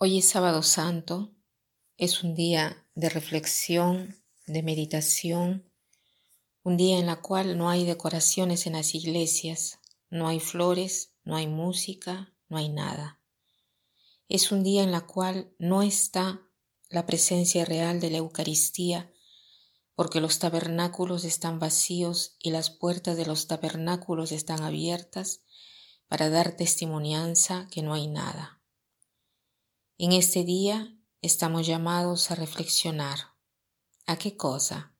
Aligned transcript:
Hoy 0.00 0.18
es 0.18 0.28
sábado 0.28 0.62
santo, 0.62 1.34
es 1.96 2.22
un 2.22 2.36
día 2.36 2.86
de 2.94 3.08
reflexión, 3.08 4.22
de 4.46 4.62
meditación, 4.62 5.72
un 6.62 6.76
día 6.76 7.00
en 7.00 7.08
el 7.08 7.20
cual 7.20 7.58
no 7.58 7.68
hay 7.68 7.84
decoraciones 7.84 8.68
en 8.68 8.74
las 8.74 8.94
iglesias, 8.94 9.80
no 10.08 10.28
hay 10.28 10.38
flores, 10.38 11.14
no 11.24 11.34
hay 11.34 11.48
música, 11.48 12.32
no 12.48 12.58
hay 12.58 12.68
nada. 12.68 13.18
Es 14.28 14.52
un 14.52 14.62
día 14.62 14.84
en 14.84 14.94
el 14.94 15.04
cual 15.04 15.52
no 15.58 15.82
está 15.82 16.42
la 16.90 17.04
presencia 17.04 17.64
real 17.64 17.98
de 17.98 18.10
la 18.10 18.18
Eucaristía, 18.18 19.12
porque 19.96 20.20
los 20.20 20.38
tabernáculos 20.38 21.24
están 21.24 21.58
vacíos 21.58 22.36
y 22.40 22.52
las 22.52 22.70
puertas 22.70 23.16
de 23.16 23.26
los 23.26 23.48
tabernáculos 23.48 24.30
están 24.30 24.62
abiertas 24.62 25.40
para 26.06 26.30
dar 26.30 26.52
testimonianza 26.52 27.66
que 27.72 27.82
no 27.82 27.94
hay 27.94 28.06
nada. 28.06 28.57
En 30.00 30.12
este 30.12 30.44
día 30.44 30.96
estamos 31.22 31.66
llamados 31.66 32.30
a 32.30 32.36
reflexionar. 32.36 33.34
¿A 34.06 34.16
qué 34.16 34.36
cosa? 34.36 34.94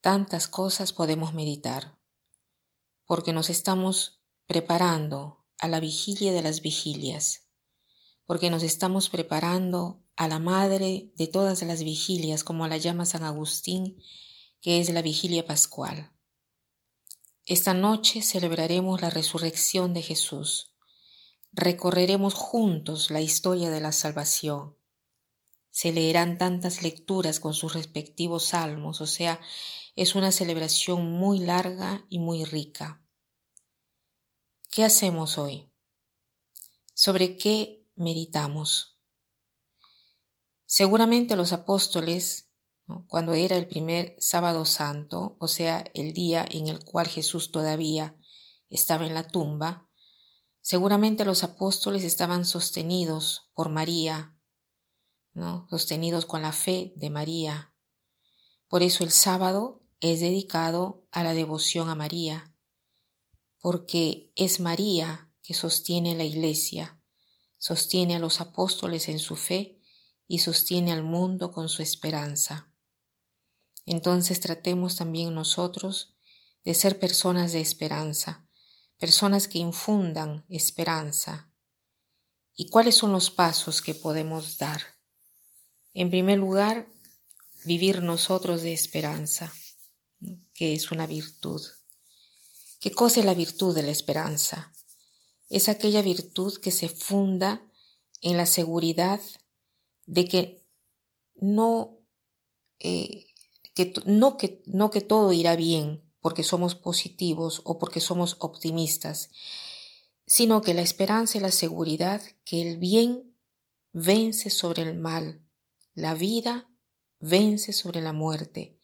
Tantas 0.00 0.48
cosas 0.48 0.92
podemos 0.92 1.32
meditar, 1.32 1.96
porque 3.06 3.32
nos 3.32 3.48
estamos 3.48 4.20
preparando 4.48 5.46
a 5.58 5.68
la 5.68 5.78
vigilia 5.78 6.32
de 6.32 6.42
las 6.42 6.60
vigilias, 6.60 7.46
porque 8.26 8.50
nos 8.50 8.64
estamos 8.64 9.08
preparando 9.08 10.02
a 10.16 10.26
la 10.26 10.40
madre 10.40 11.12
de 11.14 11.28
todas 11.28 11.62
las 11.62 11.84
vigilias, 11.84 12.42
como 12.42 12.66
la 12.66 12.78
llama 12.78 13.06
San 13.06 13.22
Agustín, 13.22 14.02
que 14.60 14.80
es 14.80 14.90
la 14.90 15.02
vigilia 15.02 15.46
pascual. 15.46 16.10
Esta 17.46 17.74
noche 17.74 18.22
celebraremos 18.22 19.00
la 19.00 19.10
resurrección 19.10 19.94
de 19.94 20.02
Jesús 20.02 20.70
recorreremos 21.52 22.34
juntos 22.34 23.10
la 23.10 23.20
historia 23.20 23.70
de 23.70 23.80
la 23.80 23.92
salvación. 23.92 24.76
Se 25.70 25.92
leerán 25.92 26.38
tantas 26.38 26.82
lecturas 26.82 27.40
con 27.40 27.54
sus 27.54 27.74
respectivos 27.74 28.46
salmos, 28.46 29.00
o 29.00 29.06
sea, 29.06 29.40
es 29.96 30.14
una 30.14 30.32
celebración 30.32 31.10
muy 31.12 31.38
larga 31.38 32.06
y 32.08 32.18
muy 32.18 32.44
rica. 32.44 33.02
¿Qué 34.70 34.84
hacemos 34.84 35.38
hoy? 35.38 35.72
¿Sobre 36.94 37.36
qué 37.36 37.86
meditamos? 37.96 38.98
Seguramente 40.66 41.34
los 41.34 41.52
apóstoles, 41.52 42.48
cuando 43.08 43.34
era 43.34 43.56
el 43.56 43.66
primer 43.66 44.14
sábado 44.18 44.64
santo, 44.64 45.36
o 45.40 45.48
sea, 45.48 45.84
el 45.94 46.12
día 46.12 46.46
en 46.48 46.68
el 46.68 46.84
cual 46.84 47.08
Jesús 47.08 47.50
todavía 47.50 48.16
estaba 48.68 49.06
en 49.06 49.14
la 49.14 49.26
tumba, 49.26 49.89
Seguramente 50.60 51.24
los 51.24 51.42
apóstoles 51.42 52.04
estaban 52.04 52.44
sostenidos 52.44 53.50
por 53.54 53.70
María, 53.70 54.36
¿no? 55.32 55.66
sostenidos 55.70 56.26
con 56.26 56.42
la 56.42 56.52
fe 56.52 56.92
de 56.96 57.10
María. 57.10 57.74
Por 58.68 58.82
eso 58.82 59.04
el 59.04 59.10
sábado 59.10 59.82
es 60.00 60.20
dedicado 60.20 61.06
a 61.12 61.24
la 61.24 61.34
devoción 61.34 61.88
a 61.88 61.94
María, 61.94 62.54
porque 63.58 64.32
es 64.36 64.60
María 64.60 65.32
que 65.42 65.54
sostiene 65.54 66.14
la 66.14 66.24
iglesia, 66.24 67.02
sostiene 67.58 68.16
a 68.16 68.18
los 68.18 68.40
apóstoles 68.40 69.08
en 69.08 69.18
su 69.18 69.36
fe 69.36 69.80
y 70.26 70.38
sostiene 70.38 70.92
al 70.92 71.02
mundo 71.02 71.52
con 71.52 71.68
su 71.68 71.82
esperanza. 71.82 72.72
Entonces 73.86 74.40
tratemos 74.40 74.96
también 74.96 75.34
nosotros 75.34 76.14
de 76.64 76.74
ser 76.74 76.98
personas 76.98 77.52
de 77.52 77.60
esperanza, 77.60 78.46
personas 79.00 79.48
que 79.48 79.58
infundan 79.58 80.44
esperanza. 80.50 81.50
¿Y 82.54 82.68
cuáles 82.68 82.96
son 82.96 83.12
los 83.12 83.30
pasos 83.30 83.80
que 83.80 83.94
podemos 83.94 84.58
dar? 84.58 84.82
En 85.94 86.10
primer 86.10 86.38
lugar, 86.38 86.86
vivir 87.64 88.02
nosotros 88.02 88.62
de 88.62 88.74
esperanza, 88.74 89.52
que 90.52 90.74
es 90.74 90.92
una 90.92 91.06
virtud. 91.06 91.62
¿Qué 92.78 92.92
cosa 92.92 93.20
es 93.20 93.26
la 93.26 93.34
virtud 93.34 93.74
de 93.74 93.82
la 93.82 93.90
esperanza? 93.90 94.70
Es 95.48 95.70
aquella 95.70 96.02
virtud 96.02 96.58
que 96.58 96.70
se 96.70 96.90
funda 96.90 97.62
en 98.20 98.36
la 98.36 98.46
seguridad 98.46 99.20
de 100.04 100.26
que 100.26 100.62
no, 101.36 101.98
eh, 102.78 103.28
que, 103.74 103.94
no, 104.04 104.36
que, 104.36 104.62
no 104.66 104.90
que 104.90 105.00
todo 105.00 105.32
irá 105.32 105.56
bien, 105.56 106.09
porque 106.20 106.42
somos 106.42 106.74
positivos 106.74 107.62
o 107.64 107.78
porque 107.78 108.00
somos 108.00 108.36
optimistas, 108.40 109.30
sino 110.26 110.62
que 110.62 110.74
la 110.74 110.82
esperanza 110.82 111.38
y 111.38 111.40
la 111.40 111.50
seguridad 111.50 112.22
que 112.44 112.62
el 112.62 112.78
bien 112.78 113.36
vence 113.92 114.50
sobre 114.50 114.82
el 114.82 114.96
mal, 114.96 115.44
la 115.94 116.14
vida 116.14 116.70
vence 117.18 117.72
sobre 117.72 118.00
la 118.00 118.12
muerte, 118.12 118.78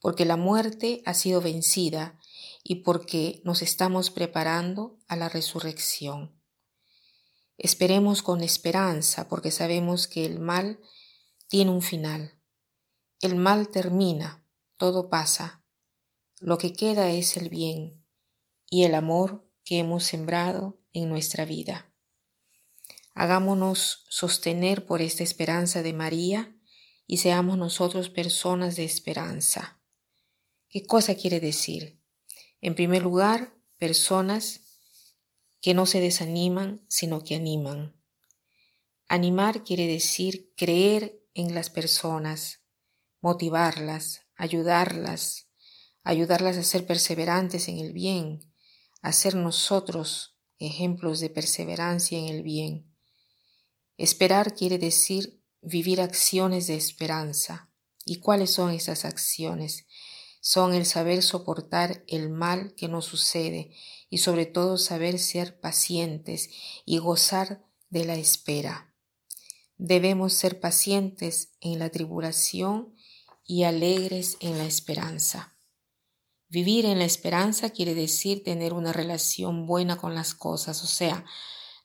porque 0.00 0.24
la 0.24 0.36
muerte 0.36 1.02
ha 1.04 1.14
sido 1.14 1.40
vencida 1.40 2.18
y 2.62 2.76
porque 2.76 3.40
nos 3.44 3.62
estamos 3.62 4.10
preparando 4.10 4.98
a 5.08 5.16
la 5.16 5.28
resurrección. 5.28 6.38
Esperemos 7.56 8.22
con 8.22 8.42
esperanza 8.42 9.28
porque 9.28 9.50
sabemos 9.50 10.06
que 10.06 10.24
el 10.24 10.38
mal 10.38 10.80
tiene 11.48 11.70
un 11.70 11.82
final. 11.82 12.40
El 13.20 13.34
mal 13.34 13.68
termina, 13.68 14.44
todo 14.76 15.08
pasa, 15.08 15.64
lo 16.40 16.58
que 16.58 16.72
queda 16.72 17.10
es 17.10 17.36
el 17.36 17.48
bien 17.48 18.04
y 18.70 18.84
el 18.84 18.94
amor 18.94 19.50
que 19.64 19.78
hemos 19.78 20.04
sembrado 20.04 20.80
en 20.92 21.08
nuestra 21.08 21.44
vida. 21.44 21.92
Hagámonos 23.14 24.04
sostener 24.08 24.86
por 24.86 25.02
esta 25.02 25.24
esperanza 25.24 25.82
de 25.82 25.92
María 25.92 26.56
y 27.06 27.18
seamos 27.18 27.58
nosotros 27.58 28.10
personas 28.10 28.76
de 28.76 28.84
esperanza. 28.84 29.80
¿Qué 30.68 30.86
cosa 30.86 31.16
quiere 31.16 31.40
decir? 31.40 32.00
En 32.60 32.74
primer 32.74 33.02
lugar, 33.02 33.54
personas 33.76 34.60
que 35.60 35.74
no 35.74 35.86
se 35.86 36.00
desaniman, 36.00 36.84
sino 36.88 37.24
que 37.24 37.34
animan. 37.34 38.00
Animar 39.08 39.64
quiere 39.64 39.86
decir 39.86 40.52
creer 40.56 41.24
en 41.34 41.54
las 41.54 41.70
personas, 41.70 42.60
motivarlas, 43.20 44.26
ayudarlas, 44.36 45.47
ayudarlas 46.08 46.56
a 46.56 46.62
ser 46.62 46.86
perseverantes 46.86 47.68
en 47.68 47.76
el 47.80 47.92
bien, 47.92 48.40
a 49.02 49.12
ser 49.12 49.34
nosotros 49.34 50.38
ejemplos 50.58 51.20
de 51.20 51.28
perseverancia 51.28 52.18
en 52.18 52.28
el 52.28 52.42
bien. 52.42 52.90
Esperar 53.98 54.54
quiere 54.54 54.78
decir 54.78 55.44
vivir 55.60 56.00
acciones 56.00 56.66
de 56.66 56.76
esperanza. 56.76 57.70
¿Y 58.06 58.20
cuáles 58.20 58.52
son 58.52 58.70
esas 58.70 59.04
acciones? 59.04 59.84
Son 60.40 60.72
el 60.72 60.86
saber 60.86 61.22
soportar 61.22 62.04
el 62.08 62.30
mal 62.30 62.74
que 62.74 62.88
nos 62.88 63.04
sucede 63.04 63.72
y 64.08 64.16
sobre 64.16 64.46
todo 64.46 64.78
saber 64.78 65.18
ser 65.18 65.60
pacientes 65.60 66.48
y 66.86 66.96
gozar 66.96 67.66
de 67.90 68.06
la 68.06 68.14
espera. 68.14 68.94
Debemos 69.76 70.32
ser 70.32 70.58
pacientes 70.58 71.50
en 71.60 71.78
la 71.78 71.90
tribulación 71.90 72.94
y 73.44 73.64
alegres 73.64 74.38
en 74.40 74.56
la 74.56 74.64
esperanza. 74.64 75.57
Vivir 76.48 76.86
en 76.86 76.98
la 76.98 77.04
esperanza 77.04 77.70
quiere 77.70 77.94
decir 77.94 78.42
tener 78.42 78.72
una 78.72 78.92
relación 78.92 79.66
buena 79.66 79.98
con 79.98 80.14
las 80.14 80.34
cosas, 80.34 80.82
o 80.82 80.86
sea, 80.86 81.26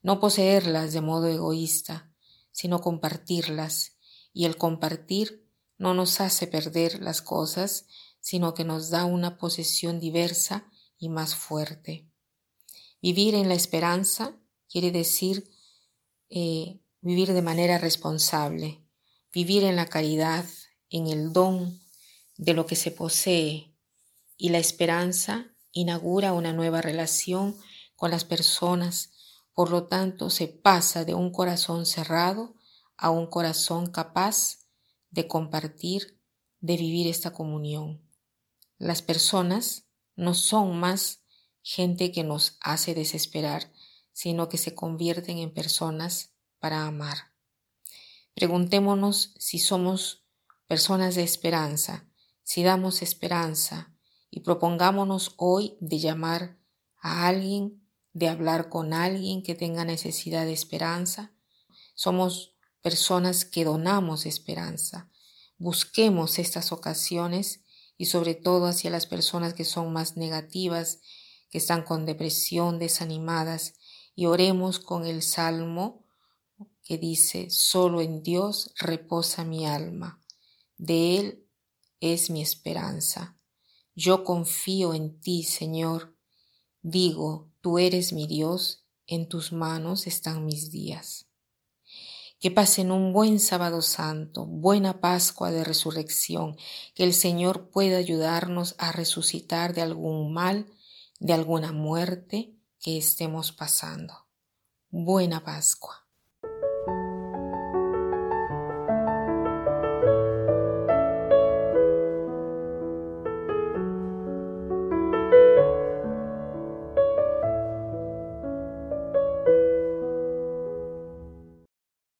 no 0.01 0.19
poseerlas 0.19 0.94
de 0.94 1.01
modo 1.01 1.28
egoísta, 1.28 2.13
sino 2.51 2.80
compartirlas. 2.80 3.98
Y 4.31 4.45
el 4.45 4.57
compartir 4.57 5.45
no 5.77 5.94
nos 5.94 6.21
hace 6.21 6.48
perder 6.48 7.01
las 7.01 7.21
cosas, 7.21 7.88
sino 8.21 8.54
que 8.54 8.63
nos 8.63 8.89
da 8.89 9.04
una 9.04 9.38
posesión 9.38 10.00
diversa 10.00 10.71
y 10.98 11.10
más 11.10 11.36
fuerte. 11.36 12.07
Vivir 13.01 13.36
en 13.36 13.50
la 13.50 13.56
esperanza 13.56 14.38
quiere 14.69 14.92
decir 14.92 15.51
eh, 16.30 16.80
vivir 17.01 17.33
de 17.33 17.42
manera 17.42 17.77
responsable, 17.77 18.81
vivir 19.33 19.65
en 19.65 19.75
la 19.75 19.88
caridad, 19.88 20.45
en 20.89 21.07
el 21.07 21.33
don 21.33 21.81
de 22.38 22.54
lo 22.54 22.65
que 22.65 22.77
se 22.77 22.92
posee, 22.92 23.73
y 24.44 24.50
la 24.50 24.57
esperanza 24.57 25.56
inaugura 25.72 26.34
una 26.34 26.51
nueva 26.51 26.81
relación 26.81 27.56
con 27.95 28.12
las 28.12 28.25
personas, 28.25 29.12
por 29.54 29.72
lo 29.72 29.88
tanto 29.88 30.30
se 30.30 30.50
pasa 30.50 31.06
de 31.06 31.13
un 31.13 31.31
corazón 31.31 31.86
cerrado 31.86 32.54
a 32.98 33.10
un 33.10 33.28
corazón 33.28 33.90
capaz 33.90 34.68
de 35.12 35.30
compartir, 35.30 36.19
de 36.60 36.75
vivir 36.75 37.07
esta 37.07 37.31
comunión. 37.31 38.06
Las 38.78 39.01
personas 39.01 39.86
no 40.18 40.34
son 40.34 40.78
más 40.78 41.22
gente 41.62 42.12
que 42.12 42.25
nos 42.25 42.57
hace 42.60 42.94
desesperar, 42.94 43.72
sino 44.12 44.50
que 44.50 44.57
se 44.57 44.75
convierten 44.75 45.38
en 45.38 45.54
personas 45.54 46.34
para 46.60 46.86
amar. 46.86 47.31
Preguntémonos 48.34 49.36
si 49.39 49.60
somos 49.60 50.25
personas 50.68 51.16
de 51.16 51.24
esperanza, 51.24 52.10
si 52.44 52.62
damos 52.63 53.01
esperanza, 53.01 53.93
y 54.35 54.39
propongámonos 54.39 55.35
hoy 55.38 55.77
de 55.80 56.00
llamar 56.00 56.57
a 57.00 57.27
alguien, 57.27 57.88
de 58.13 58.30
hablar 58.30 58.68
con 58.68 58.91
alguien 58.91 59.44
que 59.44 59.53
tenga 59.53 59.85
necesidad 59.85 60.45
de 60.45 60.53
esperanza, 60.53 61.31
Somos 61.94 62.56
personas 62.81 63.45
que 63.45 63.63
donamos 63.63 64.25
esperanza. 64.25 65.12
Busquemos 65.59 66.39
estas 66.39 66.71
ocasiones 66.71 67.63
y 67.95 68.07
sobre 68.07 68.33
todo 68.33 68.65
hacia 68.65 68.89
las 68.89 69.06
personas 69.06 69.53
que 69.53 69.65
son 69.65 69.94
más 69.94 70.18
negativas, 70.18 71.01
que 71.51 71.59
están 71.59 71.83
con 71.83 72.07
depresión, 72.07 72.79
desanimadas, 72.79 73.75
y 74.15 74.25
oremos 74.25 74.79
con 74.79 75.06
el 75.06 75.21
Salmo 75.21 76.07
que 76.83 76.97
dice, 76.97 77.51
solo 77.51 78.01
en 78.01 78.24
Dios 78.24 78.74
reposa 78.79 79.44
mi 79.44 79.68
alma, 79.68 80.19
de 80.77 81.19
Él 81.19 81.47
es 82.00 82.31
mi 82.31 82.41
esperanza. 82.41 83.38
Yo 83.95 84.24
confío 84.24 84.94
en 84.94 85.19
ti, 85.19 85.44
Señor. 85.44 86.16
Digo, 86.81 87.51
tú 87.62 87.78
eres 87.78 88.12
mi 88.12 88.25
Dios, 88.25 88.86
en 89.06 89.30
tus 89.30 89.51
manos 89.51 90.07
están 90.07 90.45
mis 90.45 90.72
días. 90.72 91.28
Que 92.40 92.50
pasen 92.50 92.92
un 92.92 93.13
buen 93.13 93.40
sábado 93.40 93.81
santo, 93.81 94.45
buena 94.45 95.00
Pascua 95.00 95.51
de 95.51 95.63
resurrección, 95.63 96.57
que 96.95 97.04
el 97.04 97.13
Señor 97.13 97.69
pueda 97.69 97.98
ayudarnos 97.98 98.75
a 98.80 98.92
resucitar 98.92 99.74
de 99.74 99.81
algún 99.81 100.34
mal, 100.34 100.68
de 101.19 101.34
alguna 101.34 101.72
muerte 101.72 102.57
que 102.80 102.98
estemos 102.98 103.51
pasando. 103.51 104.28
Buena 104.89 105.44
Pascua. 105.44 106.02